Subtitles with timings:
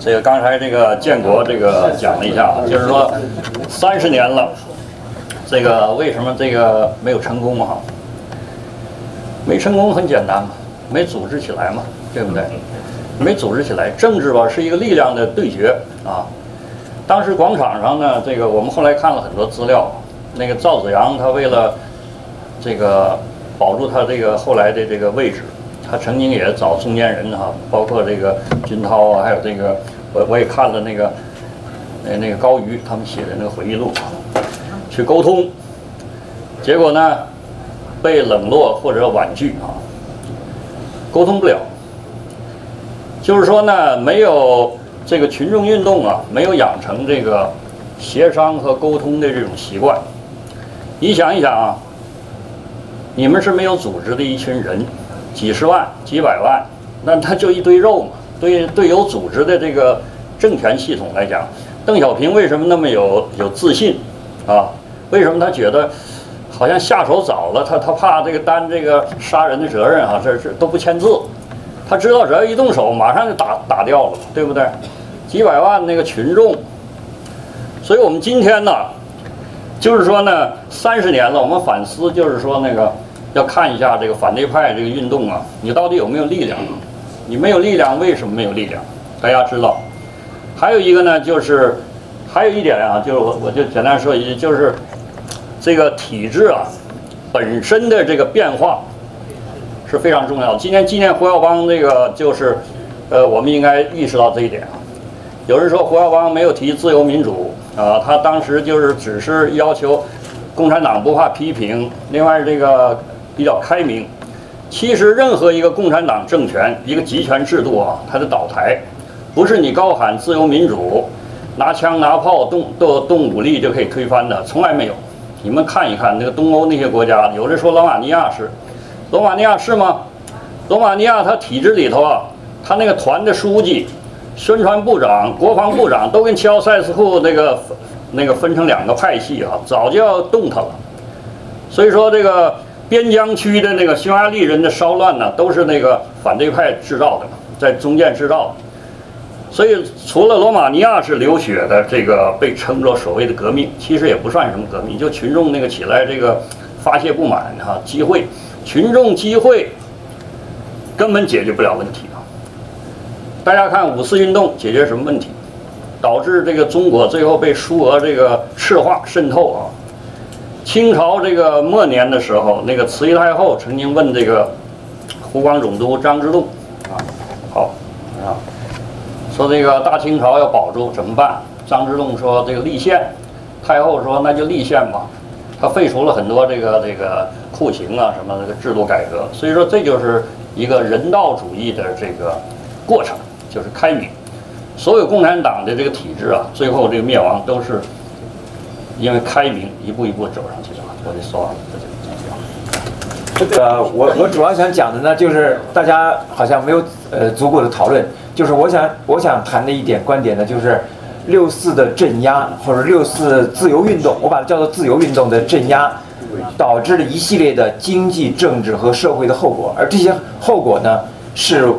[0.00, 3.12] 这个刚才这个建国这个讲了一下，就是说
[3.68, 4.48] 三十年了，
[5.46, 7.76] 这个为什么这个没有成功啊？
[9.44, 10.50] 没成功很简单嘛，
[10.90, 11.82] 没组织起来嘛，
[12.14, 12.44] 对不对？
[13.18, 16.26] 没组织起来，政治吧是一个力量的对决啊。
[17.06, 19.90] 当时广场上呢，这个我们后来看了很多资料，
[20.36, 21.74] 那个赵子阳他为了
[22.60, 23.18] 这个
[23.58, 25.42] 保住他这个后来的这个位置，
[25.90, 28.36] 他曾经也找中间人哈，包括这个
[28.66, 29.76] 军涛啊，还有这个
[30.26, 31.12] 我也看了那个
[32.06, 34.40] 呃那个高瑜他们写的那个回忆录啊，
[34.90, 35.48] 去沟通，
[36.62, 37.18] 结果呢
[38.02, 39.74] 被冷落或者婉拒啊，
[41.12, 41.58] 沟通不了。
[43.20, 47.50] 就是说呢，没有这个群众运动啊，没有养成这个
[47.98, 49.98] 协商和沟通的这种习惯。
[51.00, 51.76] 你想一想啊，
[53.14, 54.84] 你们是没有组织的一群人，
[55.34, 56.64] 几十万、几百万，
[57.04, 58.10] 那他就一堆肉嘛。
[58.40, 60.00] 对对，有组织的这个
[60.38, 61.46] 政权系统来讲，
[61.84, 63.98] 邓小平为什么那么有有自信
[64.46, 64.68] 啊？
[65.10, 65.88] 为什么他觉得
[66.50, 67.64] 好像下手早了？
[67.68, 70.20] 他他怕这个担这个杀人的责任啊？
[70.22, 71.08] 这这都不签字。
[71.88, 74.64] 他知道只要一动手，马上就打打掉了，对不对？
[75.26, 76.54] 几百万那个群众，
[77.82, 78.70] 所以我们今天呢，
[79.80, 82.92] 就是说呢，三十年了，我们反思，就是说那个
[83.32, 86.58] 要看一下这个反对派这个运动啊，你到底有没有力量？
[87.28, 88.82] 你没有力量，为什么没有力量？
[89.20, 89.80] 大家知道。
[90.56, 91.76] 还有一个呢，就是
[92.32, 94.74] 还有一点啊，就是我我就简单说一句，就是
[95.60, 96.66] 这个体制啊
[97.32, 98.80] 本身的这个变化。
[99.90, 100.58] 是非常重要的。
[100.58, 102.58] 今天纪念胡耀邦，这个就是，
[103.08, 104.76] 呃，我们应该意识到这一点啊。
[105.46, 110.04] 有人说胡耀邦没有提自由民主啊，他当时就是只是要求
[110.54, 113.02] 共产党不怕批评，另外这个
[113.34, 114.06] 比较开明。
[114.70, 118.78] 其实任何一个共产党政权，一个集权制度啊，它的倒台，
[119.34, 121.08] 不是你高喊自由民主，
[121.56, 124.92] 拿枪拿炮动动动武力就可以推翻的，从来没有。
[125.42, 128.50] 你们看一看那个东欧那些国家，有人说罗马尼亚是。
[129.10, 130.02] 罗马尼亚是吗？
[130.68, 132.22] 罗马尼亚它体制里头啊，
[132.62, 133.86] 他那个团的书记、
[134.36, 137.58] 宣传部长、国防部长都跟齐奥塞斯库那个
[138.12, 140.68] 那个分成两个派系啊，早就要动他了。
[141.70, 142.54] 所以说这个
[142.88, 147.26] 边疆区的那个匈牙利人的骚乱呢，都是那个反对派制造的，
[147.58, 148.54] 在中间制造。
[149.50, 156.40] 所以除了罗马尼亚是流血的，这个被称作所谓的革命，其实也不算什么革命，就群众那个起来这个
[156.82, 158.26] 发泄不满哈，机会。
[158.64, 159.70] 群众机会
[160.96, 162.20] 根本解决不了问题啊！
[163.42, 165.28] 大家看五四运动解决什么问题？
[166.00, 169.60] 导致这个中国最后被苏俄这个赤化渗透啊！
[170.68, 174.46] 清朝这个末年的时候，那个慈禧太后曾经问这个
[175.22, 176.46] 湖广总督张之洞
[176.90, 177.00] 啊，
[177.50, 177.70] 好
[178.22, 178.36] 啊，
[179.34, 181.40] 说这个大清朝要保住怎么办？
[181.66, 183.02] 张之洞说这个立宪，
[183.66, 185.06] 太后说那就立宪吧。
[185.58, 190.22] 他废除了很多这个这个酷刑啊，什么这个制度改革，所以说这就是
[190.54, 192.38] 一个人道主义的这个
[192.86, 193.16] 过程，
[193.48, 194.10] 就是开明。
[194.76, 197.80] 所有共产党的这个体制啊，最后这个灭亡都是
[198.98, 200.80] 因为开明一步一步走上去的。
[201.04, 201.56] 我就说完了，
[203.36, 208.04] 这个我我主要想讲的呢，就是大家好像没有呃足够的讨论，
[208.34, 210.80] 就是我想我想谈的一点观点呢，就是。
[211.26, 215.92] 六四的镇压，或者六四自由运动，我把它叫做自由运动的镇压，
[216.56, 219.74] 导致了一系列的经济、政治和社会的后果。
[219.78, 220.10] 而这些
[220.40, 221.00] 后果呢，
[221.34, 221.70] 是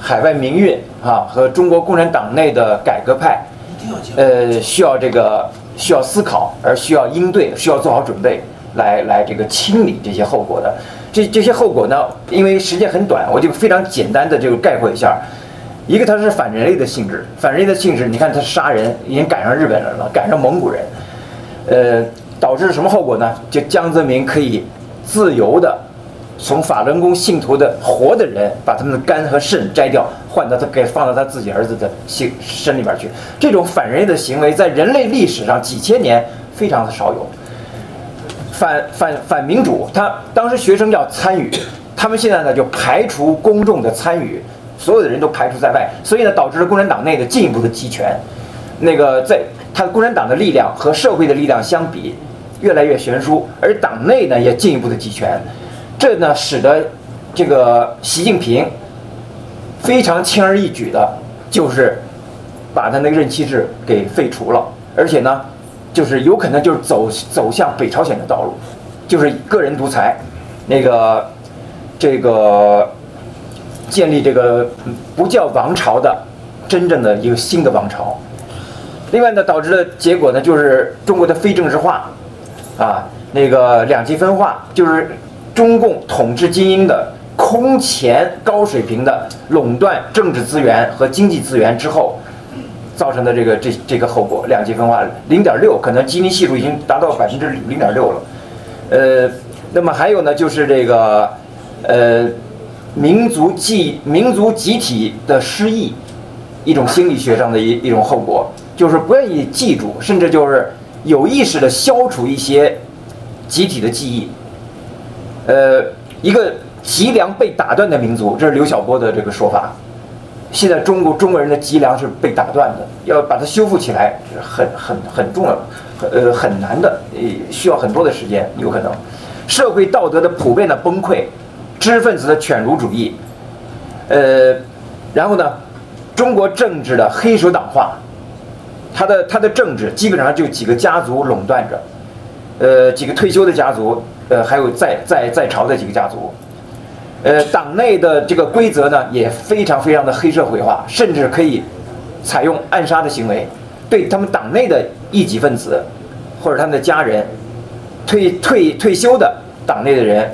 [0.00, 3.44] 海外民运啊和中国共产党内的改革派，
[4.14, 8.40] 呃，需要这个需要思考，而需要应对，需要做好准备，
[8.76, 10.74] 来来这个清理这些后果的。
[11.12, 15.20] 这这些后果呢，因为时间很短，我就非常简单的这个概括一下。
[15.86, 20.82] 一个它是反人类的性质，反人类的性质，你看它杀人，已经赶上日本人了，赶上蒙古人，
[21.68, 22.02] 呃，
[22.40, 23.34] 导致什么后果呢？
[23.50, 24.64] 就江泽民可以
[25.04, 25.78] 自由的
[26.44, 33.08] 从法轮功信徒的活的人，把他们的肝和肾摘掉，换到他给放到他自己儿子的心身里边去。
[33.40, 36.22] 这种反人类的行为在人类历史上几千年
[36.54, 37.26] 非常的少有。
[38.52, 41.50] 反反反民主，他当时学生要参与，
[41.96, 44.42] 他们现在呢就排除公众的参与。
[44.78, 48.14] 所有的人都排除在外，所以呢，导致了共产党内的进一步的集权。
[48.80, 49.40] 那个在
[49.72, 52.14] 他共产党的力量和社会的力量相比，
[52.60, 55.40] 越来越悬殊，而党内呢也进一步的集权。
[55.98, 56.84] 这呢，使得
[57.34, 58.66] 这个习近平
[59.82, 61.08] 非常轻而易举的，
[61.50, 62.02] 就是
[62.72, 64.64] 把他那个任期制给废除了，
[64.96, 65.40] 而且呢，
[65.92, 68.54] 就是有可能就是走走向北朝鲜的道路，
[69.06, 70.16] 就是个人独裁，
[70.66, 71.30] 那个
[71.98, 72.90] 这个。
[73.90, 74.66] 建立这个
[75.14, 76.22] 不叫王朝的
[76.66, 78.18] 真正的一个新的王朝。
[79.12, 82.10] 另外呢，导致的结果呢，就是中国的非政治化，
[82.78, 85.14] 啊，那个两极分化，就是
[85.54, 92.18] 中共统治精英的空前高水平的垄断政治资源和经济资源之后，
[92.96, 98.20] 造成的这个这这个后果，两极分化，零点六，可能基尼系数已经达到百分之零点六了。
[98.90, 99.30] 呃，
[99.72, 101.28] 那么还有呢，就是这个
[101.82, 102.28] 呃，
[102.94, 105.92] 民族记民族集体的失忆，
[106.64, 108.50] 一种心理学上的一一种后果。
[108.76, 110.72] 就是不愿意记住，甚至就是
[111.04, 112.76] 有意识的消除一些
[113.46, 114.28] 集体的记忆。
[115.46, 115.84] 呃，
[116.22, 116.52] 一个
[116.82, 119.72] 脊梁被打断的民族，这是刘晓波的这个说法。
[120.52, 125.58] 现在中国中国人的脊梁是被打断的，要把它修复起来，很很很重要，
[126.10, 127.20] 呃很难的，呃
[127.50, 128.92] 需要很多的时间，有可能。
[129.46, 131.24] 社会道德的普遍的崩溃，
[131.78, 133.14] 知识分子的犬儒主义，
[134.08, 134.54] 呃，
[135.12, 135.52] 然后呢，
[136.14, 137.98] 中国政治的黑手党化。
[138.96, 141.82] 他的他的政治基本上就几个家族垄断着，
[142.60, 146.32] 呃，几个退休的家族，呃，还有在在在朝的几个家族，
[147.22, 151.62] 呃，党内的这个规则呢也非常非常的黑社会化，甚至可以
[152.22, 153.46] 采用暗杀的行为，
[153.88, 155.82] 对他们党内的异己分子
[156.42, 157.26] 或者他们的家人，
[158.06, 159.34] 退退退休的
[159.66, 160.30] 党内的人，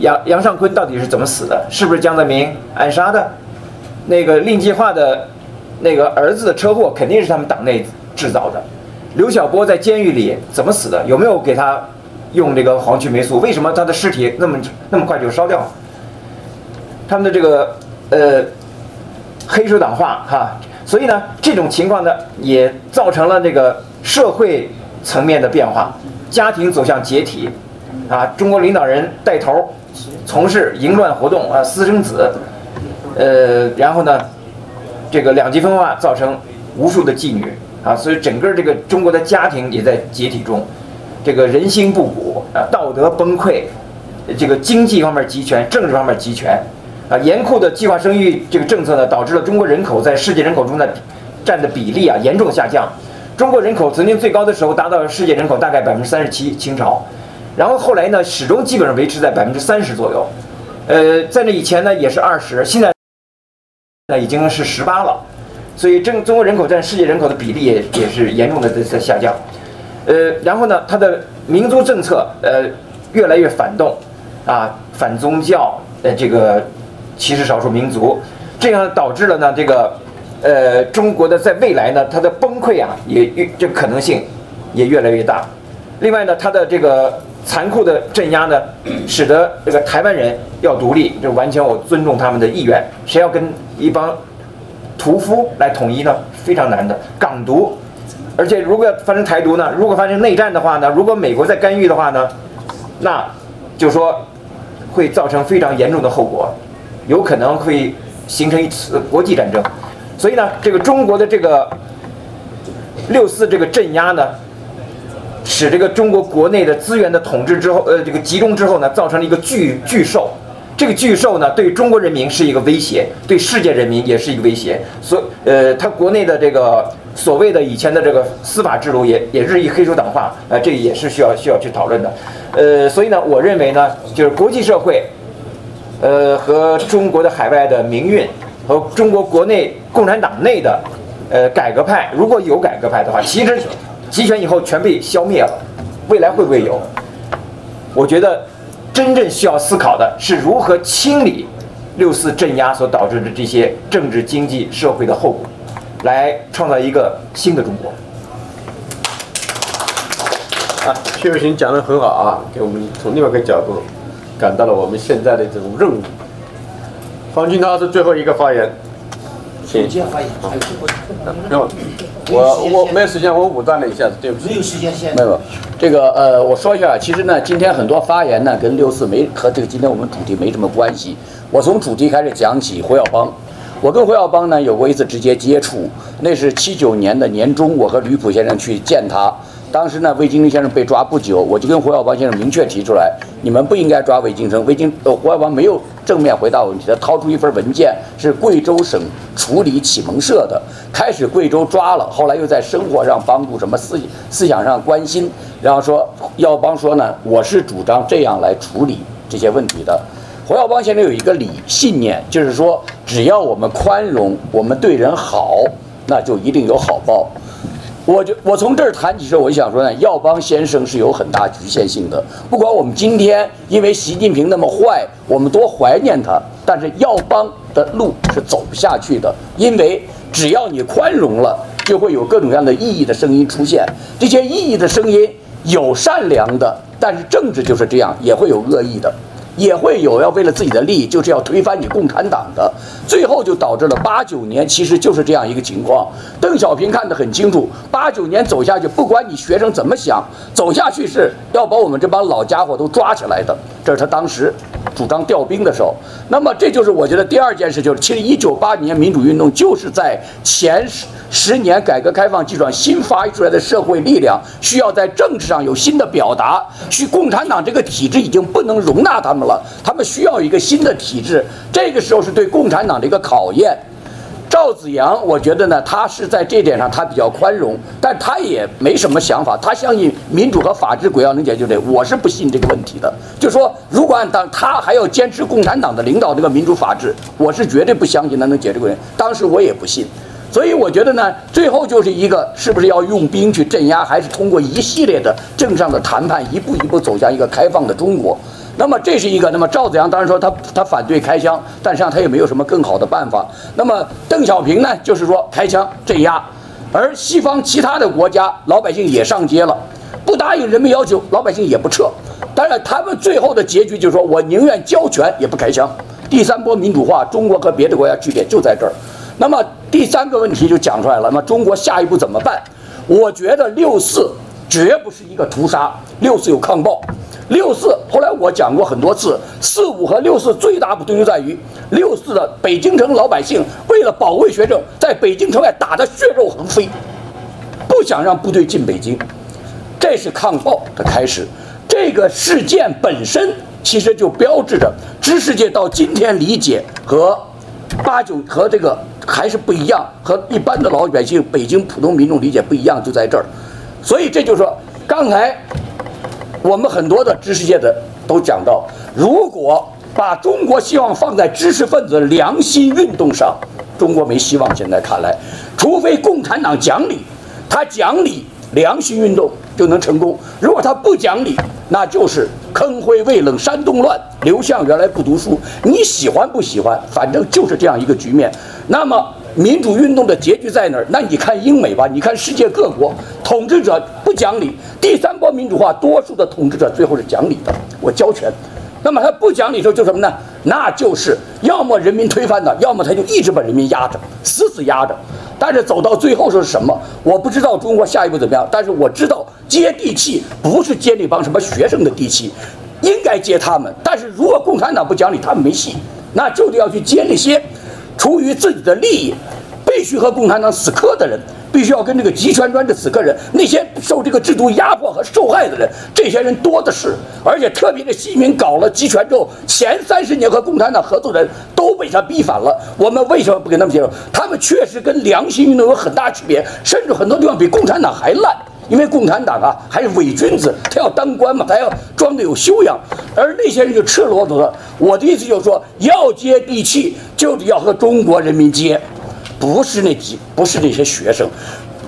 [0.00, 1.66] 杨杨尚昆到底是怎么死的？
[1.70, 3.30] 是不是江泽民暗杀的？
[4.06, 5.28] 那个令计划的？
[5.80, 7.84] 那个儿子的车祸肯定是他们党内
[8.16, 8.62] 制造的。
[9.16, 11.04] 刘晓波在监狱里怎么死的？
[11.04, 11.82] 有没有给他
[12.34, 13.40] 用这个黄曲霉素？
[13.40, 14.58] 为什么他的尸体那么
[14.90, 15.66] 那么快就烧掉？
[17.08, 17.76] 他们的这个
[18.10, 18.44] 呃
[19.48, 20.50] 黑手党化哈，
[20.84, 24.68] 所以呢，这种情况呢也造成了这个社会
[25.02, 25.92] 层面的变化，
[26.28, 27.48] 家庭走向解体
[28.10, 28.26] 啊。
[28.36, 29.72] 中国领导人带头
[30.26, 32.30] 从事淫乱活动啊，私生子，
[33.16, 34.20] 呃，然后呢？
[35.10, 36.36] 这个两极分化造成
[36.76, 37.52] 无数的妓女
[37.84, 40.66] 啊，所以整个这个中国的家庭也在解体中，
[41.24, 43.62] 这个人心不古啊，道德崩溃，
[44.36, 46.62] 这个经济方面集权，政治方面集权，
[47.08, 50.92] 啊，严酷的计划生育这个政策呢，导致了中国人口在世界人口中的
[51.42, 52.86] 占的比例啊严重下降。
[53.36, 57.02] 中国人口曾经最高的时候达到了世界人口大概百分之三十七，清朝，
[57.56, 60.26] 然后后来呢始终基本上维持在百分之三十左右，
[60.86, 62.92] 呃，在那以前呢也是二十，现在。
[64.08, 65.18] 那已经是十八了，
[65.78, 69.34] 所以中中国人口占世界人口的比例也也是严重的在在下降，
[70.06, 72.64] 呃，然后呢，它的民族政策呃
[73.12, 73.96] 越来越反动，
[74.46, 76.62] 啊，反宗教，呃，这个
[77.16, 78.20] 歧视少数民族，
[78.58, 79.92] 这样导致了呢这个
[80.42, 84.22] 呃中国的在未来呢它的崩溃啊也越这可能性
[84.72, 85.44] 也越来越大，
[86.00, 87.12] 另外呢它的这个。
[87.46, 88.58] 残酷的镇压呢，
[89.06, 92.82] 使得这个台湾人要独立，就完全我尊重他们的意愿。
[93.04, 94.16] 谁要跟一帮
[94.96, 96.16] 屠夫来统一呢？
[96.32, 96.98] 非常难的。
[97.18, 97.76] 港独，
[98.36, 99.72] 而且如果要发生台独呢？
[99.76, 100.92] 如果发生内战的话呢？
[100.94, 102.28] 如果美国在干预的话呢？
[103.00, 103.24] 那
[103.76, 104.24] 就说
[104.92, 106.52] 会造成非常严重的后果，
[107.06, 107.94] 有可能会
[108.26, 109.62] 形成一次国际战争。
[110.16, 111.68] 所以呢，这个中国的这个
[113.08, 114.28] 六四这个镇压呢？
[115.44, 120.30] 使这个中国国内的资源的统治之后，呃，这个集中之后呢，造成了一个巨巨兽。
[120.76, 124.80] 这个巨兽呢，对中国人民是一个威胁，对世界人民也是一个威胁。
[125.02, 132.12] 所，呃，它国内的这个所谓的以前的这个司法制度也也日益黑手党化，呃，这也是需要需要去讨论的。
[132.52, 135.04] 呃，所以呢，我认为呢，就是国际社会，
[136.00, 138.26] 呃，和中国的海外的民运
[138.66, 140.80] 和中国国内共产党内的，
[141.30, 143.58] 呃，改革派，如果有改革派的话，其实。
[144.10, 145.58] 集权以后全被消灭了，
[146.08, 146.80] 未来会不会有？
[147.94, 148.46] 我觉得
[148.92, 151.48] 真正需要思考的是如何清理
[151.96, 155.46] 六四镇压所导致的这些政治、经济、社会的后果，
[156.04, 157.92] 来创造一个新的中国。
[160.88, 163.82] 啊，薛伟行讲得很好啊，给我们从另外一个角度
[164.38, 166.00] 感到了我们现在的这种任务。
[167.34, 168.70] 方军涛是最后一个发言。
[169.66, 170.86] 请接发言，还有机会。
[171.48, 171.68] 没有，
[172.30, 174.50] 我我没有时间，我武断了一下子，对不起。
[174.50, 175.16] 没有时间先。
[175.16, 175.40] 没有，
[175.78, 181.16] 这个呃，我说一下，其实呢，今天很多发言呢，跟六四没和这个今天我们主题没什么关系。
[181.50, 183.32] 我从主题开始讲起，胡耀邦。
[183.80, 185.88] 我跟胡耀邦呢有过一次直接接触，
[186.20, 189.32] 那是七九年的年中，我和吕普先生去见他。
[189.70, 193.12] 当时呢，魏京生先生被抓不久，我就跟胡耀邦先生明确提出来，
[193.42, 194.64] 你们不应该抓魏京生。
[194.64, 199.02] 魏京呃，胡耀邦没有正面回答问题，他掏出一份文件，是贵州省
[199.36, 200.62] 处理启蒙社的。
[200.92, 204.00] 开始贵州抓了，后来又在生活上帮助，什么思
[204.30, 205.28] 思想上关心，
[205.60, 210.00] 然后说耀邦说呢，我是主张这样来处理这些问题的。
[210.46, 215.56] 胡耀邦先生有一个理信念，就是说，只要我们宽容，我们对人好，
[216.06, 217.26] 那就一定有好报。
[218.04, 222.22] 我就我从这儿谈起时候，我就想说呢，耀邦先生是有很大局限性的。
[222.50, 233.82] 不管我们今天因为习近平那么坏，我们多怀念他，但是耀邦的路是走不下去的，因为只要你宽容了，就会有各种各样的异议的声音出现。
[234.18, 235.26] 这些异议的声音
[235.64, 239.10] 有善良的，但是政治就是这样，也会有恶意的。
[239.56, 242.72] 也会有要为了自己的利益，就是要推翻你共产党的，
[243.06, 246.08] 最后就导致了八九年，其实就是这样一个情况。
[246.40, 253.56] 邓小平看得很清楚，八九年走下去，不管你学生怎么想，走下去是要把我们这帮老家伙都抓起来的。
[253.84, 254.52] 这是他当时
[254.94, 255.94] 主张调兵的时候。
[256.30, 266.64] 那么这就是我觉得第二件事，就是其实一九八年民主运动就是在前十十年改革开放基础上新发育出来的社会力量，需要在政治上有新的表达。
[266.88, 269.43] 去共产党这个体制已经不能容纳他们。
[269.44, 273.76] 了，他们需要一个新的体制，这个时候是对共产党的一个考验。
[274.50, 283.12] 赵子阳，我觉得呢，他是在这点上他比较宽容，但他也没什么想法，他相信民主和法治，鬼要能解决这，我是不信这个问题的。
[283.40, 289.00] 就说如果按当他还要坚持共产党的领导这个民主法治，我是绝对不相信他能解这个问题。
[289.16, 290.06] 当时我也不信，
[290.52, 298.38] 所以我觉得呢，最后就是一个是不是要用兵去镇压，还是通过一系列的政治上的谈判，一步一步走向一个开放的中国。
[298.76, 303.46] 那么这是一个，那么赵子阳当然说他他反对开枪，但实际上他也没有什么更好的办法。
[303.76, 306.42] 那么邓小平呢，就是说开枪镇压，
[306.92, 309.76] 而西方其他的国家老百姓也上街了，
[310.26, 312.10] 不答应人民要求，老百姓也不撤。
[312.54, 315.88] 当然，他们最后的结局就是说我宁愿交权也不开枪。
[316.28, 318.92] 第三波民主化，中国和别的国家区别就在这儿。
[319.38, 322.60] 那么第三个问题就讲出来了，那么中国下一步怎么办？
[323.06, 324.30] 我觉得六四
[324.68, 327.00] 绝不是一个屠杀，六四有抗暴。
[327.48, 331.56] 六四后来我讲过很多次，四五和六四最大不同就在于，
[331.90, 336.88] 六四的北京城老百姓为了保卫学生，在北京城外打得血肉横飞，
[337.86, 339.18] 不想让部队进北京，
[340.00, 341.46] 这是抗暴的开始。
[341.86, 344.90] 这个事件本身其实就标志着
[345.20, 347.38] 知识界到今天理解和
[348.02, 353.44] 八九和这个还是不一样，和一般的老百姓、北京普通民众理解不一样，就在这儿。
[354.04, 355.56] 所以这就是说，刚才。
[356.62, 357.94] 我们很多的知识界的
[358.26, 363.54] 都讲到，如果把中国希望放在知识分子良心运动上，
[363.98, 364.74] 中国没希望。
[364.74, 365.36] 现在看来，
[365.76, 367.18] 除非共产党讲理，
[367.68, 371.54] 他讲理，良心运动就能成功；如果他不讲理，
[371.90, 376.98] 那就是坑灰未冷山东乱，刘向原来不读书，你喜欢不喜欢？
[377.12, 378.50] 反正就是这样一个局面。
[378.86, 379.34] 那么。
[379.56, 381.06] 民主运动的结局在哪儿？
[381.10, 384.76] 那你看英美吧，你看世界各国统治者不讲理。
[385.00, 388.52] 第三波民主化，多数的统治者最后是讲理的，我交权。
[389.02, 390.32] 那么他不讲理的时候就什么呢？
[390.64, 395.14] 那就是要么人民推翻的，要么他就一直把人民压着，死死压着。
[395.58, 396.98] 但是走到最后是什么？
[397.22, 398.66] 我不知道中国下一步怎么样。
[398.72, 402.50] 但是我知道接地气不是接那帮什么学生的地气，
[403.02, 403.92] 应该接他们。
[404.02, 405.94] 但是如果共产党不讲理，他们没戏，
[406.32, 407.62] 那就得要去接那些。
[408.16, 409.34] 出于自己的利益，
[409.86, 411.38] 必须和共产党死磕的人，
[411.72, 417.14] 必须要跟这个集权专制死磕人，那些受这个制度压迫和受害的人，这些人多的是。
[417.44, 422.76] 而且特别是习近平搞了集权之后，前三十年和共产党合作的人都被他逼反了。
[422.96, 424.10] 我们为什么不跟他们接受？
[424.32, 428.56] 他们确实跟良心运动有很大区别，甚至很多地方比共产党还烂。
[428.88, 432.98] 因为共产党啊，还是伪君子，他要当官嘛，他要装的有修养，
[433.34, 434.74] 而那些人就赤裸裸的。
[434.98, 439.00] 我的意思就是说，要接地气，就是要和中国人民接，
[439.58, 441.48] 不是那几，不是那些学生。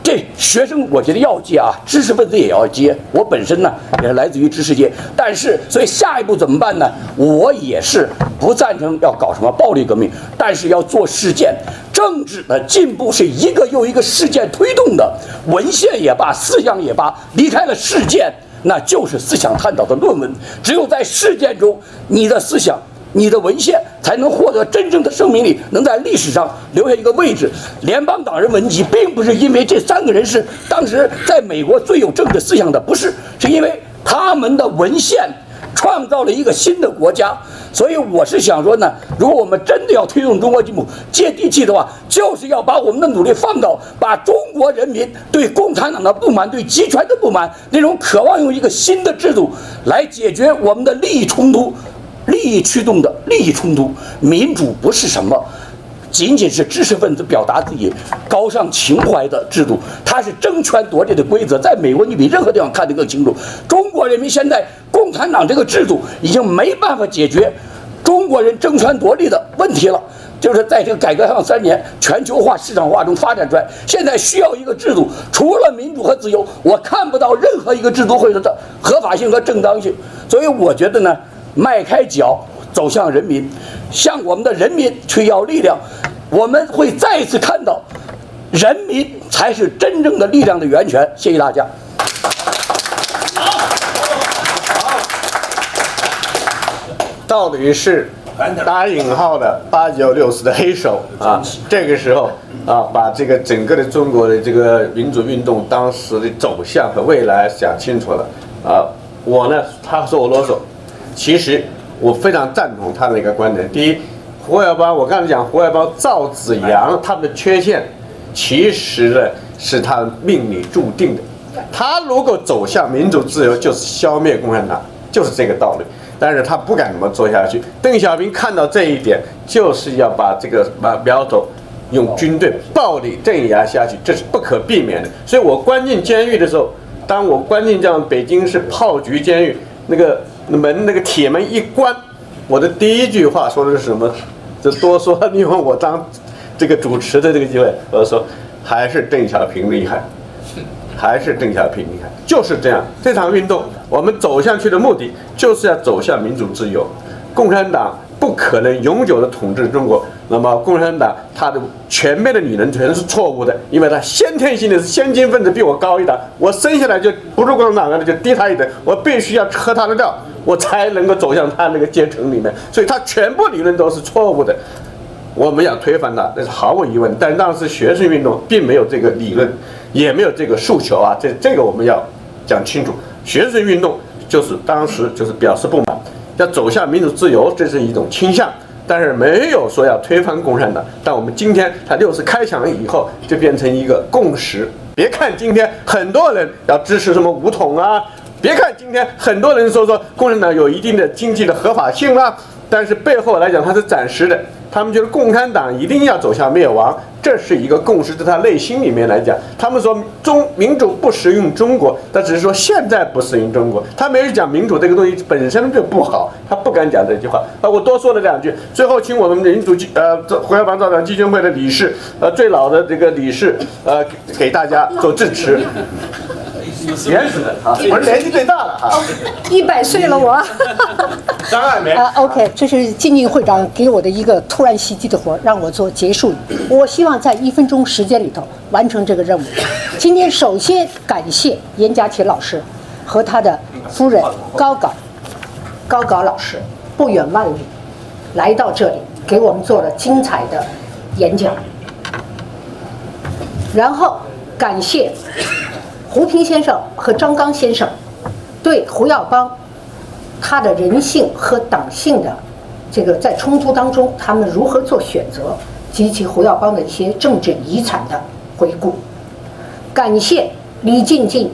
[0.02, 2.96] 这学生我觉得要接啊，知识分子也要接。
[3.10, 6.88] 我本身呢也是来自于知识界，但是所以下一步怎么办呢？
[7.16, 11.52] 我也是不赞成要搞什么暴力革命，但是要做事件。
[11.96, 15.10] 政治的进步是一个又一个事件推动的，
[15.46, 18.30] 文献也罢，思想也罢，离开了事件，
[18.64, 20.30] 那就是思想探讨的论文。
[20.62, 22.78] 只有在事件中，你的思想。
[23.12, 27.50] 你的文献才能获得真正的生命力，能在历史上留下一个位置。
[27.80, 35.26] 联邦党人文集并不是因为这三个人是当时在美国最有政治思想的，不是，是因为他们的文献
[35.74, 37.34] 创造了一个新的国家。
[37.76, 49.50] 所以我是想说呢，如果我们真的要推动中国进步、接地气的话，就是要把我们的努力放到把中国人民对共产党的不满、对集权的不满，那种渴望用一个新的制度
[49.84, 51.70] 来解决我们的利益冲突。
[52.28, 55.40] 利益驱动的利益冲突，民主不是什么，
[56.10, 57.92] 仅仅是知识分子表达自己
[58.28, 61.58] 高尚情怀的制度，它是争权夺利的规则。
[61.58, 63.34] 在美国，你比任何地方看得更清楚。
[63.68, 67.52] 中国人民现在，共产党这个制度已经没办法解决
[68.02, 70.00] 中国人争权夺利的问题了。
[70.38, 79.94] 就是在这个改革开放三年全球化市场化中发展出来，现在需要一个制度，除了民主和自由，我看不到任何一个制度会有的合法性和正当性。
[80.28, 81.16] 所以我觉得呢，
[81.54, 82.38] 迈开脚
[82.76, 83.50] 走向人民，
[83.90, 85.78] 向我们的人民去要力量，
[86.28, 87.80] 我们会再一次看到，
[88.52, 91.10] 人民才是真正的力量的源泉。
[91.16, 91.66] 谢谢大家。
[97.26, 98.10] 到底是
[98.66, 101.40] 打引号的八九六四的黑手啊，
[101.70, 102.30] 这个时候
[102.66, 108.26] 啊，把这个整个的中国的这个民主运动当时的走向和未来想清楚了
[108.62, 108.84] 啊。
[109.24, 110.58] 我呢，他说我啰嗦，
[111.14, 111.64] 其实
[112.00, 113.68] 我非常赞同他的一个观点。
[113.70, 113.96] 第一，
[114.46, 117.82] 胡耀邦，我刚才讲胡耀邦、赵子阳他们的缺陷，
[118.34, 119.20] 其实呢
[119.58, 121.22] 是他命里注定的。
[121.72, 125.84] 他如果走向民主自由，就是消灭共产党，就是这个道理。
[126.18, 127.60] 但是他不敢这么做下去。
[127.82, 131.46] 邓小平看到这一点，就是要把这个把苗头
[131.90, 135.08] 用军队暴力镇压下去，这是不可避免的。
[135.26, 136.70] 所以我关进监狱的时候，
[137.06, 141.94] 当我关进这样北京市炮局监狱，那个门那个铁门一关，
[142.46, 144.10] 我的第一句话说的是什么？
[144.62, 146.04] 就多说，你问我当
[146.58, 148.24] 这个主持的这个机会，我说
[148.64, 150.02] 还是邓小平厉害。
[150.98, 152.82] 还是邓小平，厉害就是这样。
[153.02, 156.86] 这场运动，我们走向去的目的，就是要走向民主自由。
[157.34, 160.02] 共产党不可能永久的统治中国。
[160.28, 172.50] 那么，共产党他的全面的理论全是错误的，因为他先天性的是先进分子比我高一档，我生下来就不是共产党的，就低他一等，我必须要喝他的料，我才能够走向他那个阶层里面。
[172.72, 174.56] 所以，他全部理论都是错误的。
[175.34, 177.14] 我们要推翻他，那是毫无疑问。
[177.20, 179.52] 但当时学生运动并没有这个理论。
[179.92, 182.02] 也没有这个诉求啊，这这个我们要
[182.46, 182.92] 讲清楚。
[183.24, 185.98] 学生运动就是当时就是表示不满，
[186.36, 188.52] 要走向民主自由，这是一种倾向，
[188.86, 190.84] 但是没有说要推翻共产党。
[191.02, 194.70] 但我们今天他六次开抢以后，就变成一个共识。
[194.94, 198.02] 别看今天很多人要支持什么武统啊，
[198.40, 202.36] 别看今天很多人说说共产党有一定的经济的合法性啦，
[202.70, 204.38] 但是背后来讲它是暂时的。
[204.70, 217.42] 他们觉得共产党一定要走向灭亡，这是一个共识，在他内心里面来讲，他们说中民主不适用中国，他只是说现在不适应中国，他没有讲民主这个东西本身就不好，他不敢讲这句话。
[217.62, 224.04] 啊，我多说了两句，最后请我们民主基呃胡耀邦造党基金会的理事，呃最老的这个理事，呃
[224.38, 225.58] 给大家做致辞。
[227.08, 228.98] 原始的啊， 我是年纪最大的啊，
[229.50, 230.40] 一百岁了我。
[231.50, 236.36] 张爱梅啊，OK，这是金靖会长给我的一个突然袭击的活，让我做结束语。
[236.68, 239.42] 我希望在一分钟时间里头完成这个任务。
[239.96, 242.60] 今天首先感谢严家琪老师
[243.04, 243.56] 和他的
[243.88, 244.20] 夫人
[244.56, 244.92] 高稿
[245.86, 246.60] 高稿老师，
[246.96, 247.58] 不远万里
[248.34, 250.66] 来到这里给我们做了精彩的
[251.16, 251.54] 演讲。
[253.72, 254.18] 然后
[254.58, 255.12] 感谢。
[256.16, 257.86] 胡平先生和张刚先生
[258.62, 259.54] 对胡耀邦
[260.40, 262.34] 他的人性和党性的
[262.90, 265.54] 这个在冲突当中，他们如何做选择
[265.92, 268.18] 及其胡耀邦的一些政治遗产的
[268.56, 268.94] 回顾。
[269.92, 270.50] 感谢
[270.80, 271.50] 李静静、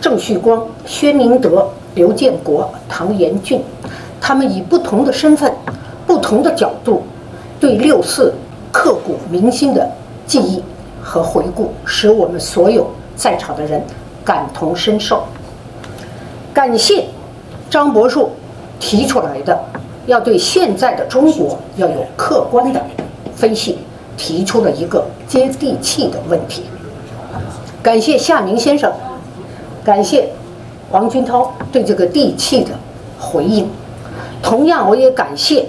[0.00, 3.62] 郑旭光、薛明德、刘建国、唐延俊，
[4.18, 5.52] 他们以不同的身份、
[6.06, 7.02] 不同的角度
[7.60, 8.32] 对六四
[8.72, 9.86] 刻骨铭心的
[10.26, 10.62] 记忆
[11.02, 12.90] 和回顾，使我们所有。
[13.20, 13.78] 在场的人
[14.24, 15.24] 感同身受，
[16.54, 17.04] 感谢
[17.68, 18.30] 张伯树
[18.78, 19.62] 提出来的
[20.06, 22.80] 要对现在的中国要有客观的
[23.36, 23.76] 分析，
[24.16, 26.64] 提出了一个接地气的问题。
[27.82, 28.90] 感谢夏明先生，
[29.84, 30.30] 感谢
[30.90, 32.70] 王军涛对这个地气的
[33.18, 33.68] 回应。
[34.42, 35.66] 同样，我也感谢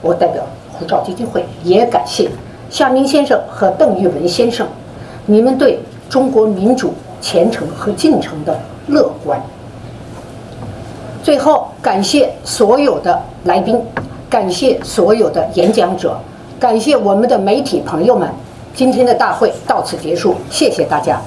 [0.00, 2.30] 我代表胡兆基金会，也感谢
[2.70, 4.66] 夏明先生和邓玉文先生，
[5.26, 5.78] 你们对。
[6.08, 9.40] 中国民主前程和进程的乐观。
[11.22, 13.80] 最后，感谢所有的来宾，
[14.30, 16.16] 感谢所有的演讲者，
[16.58, 18.28] 感谢我们的媒体朋友们。
[18.74, 21.20] 今天的大会到此结束，谢谢大家。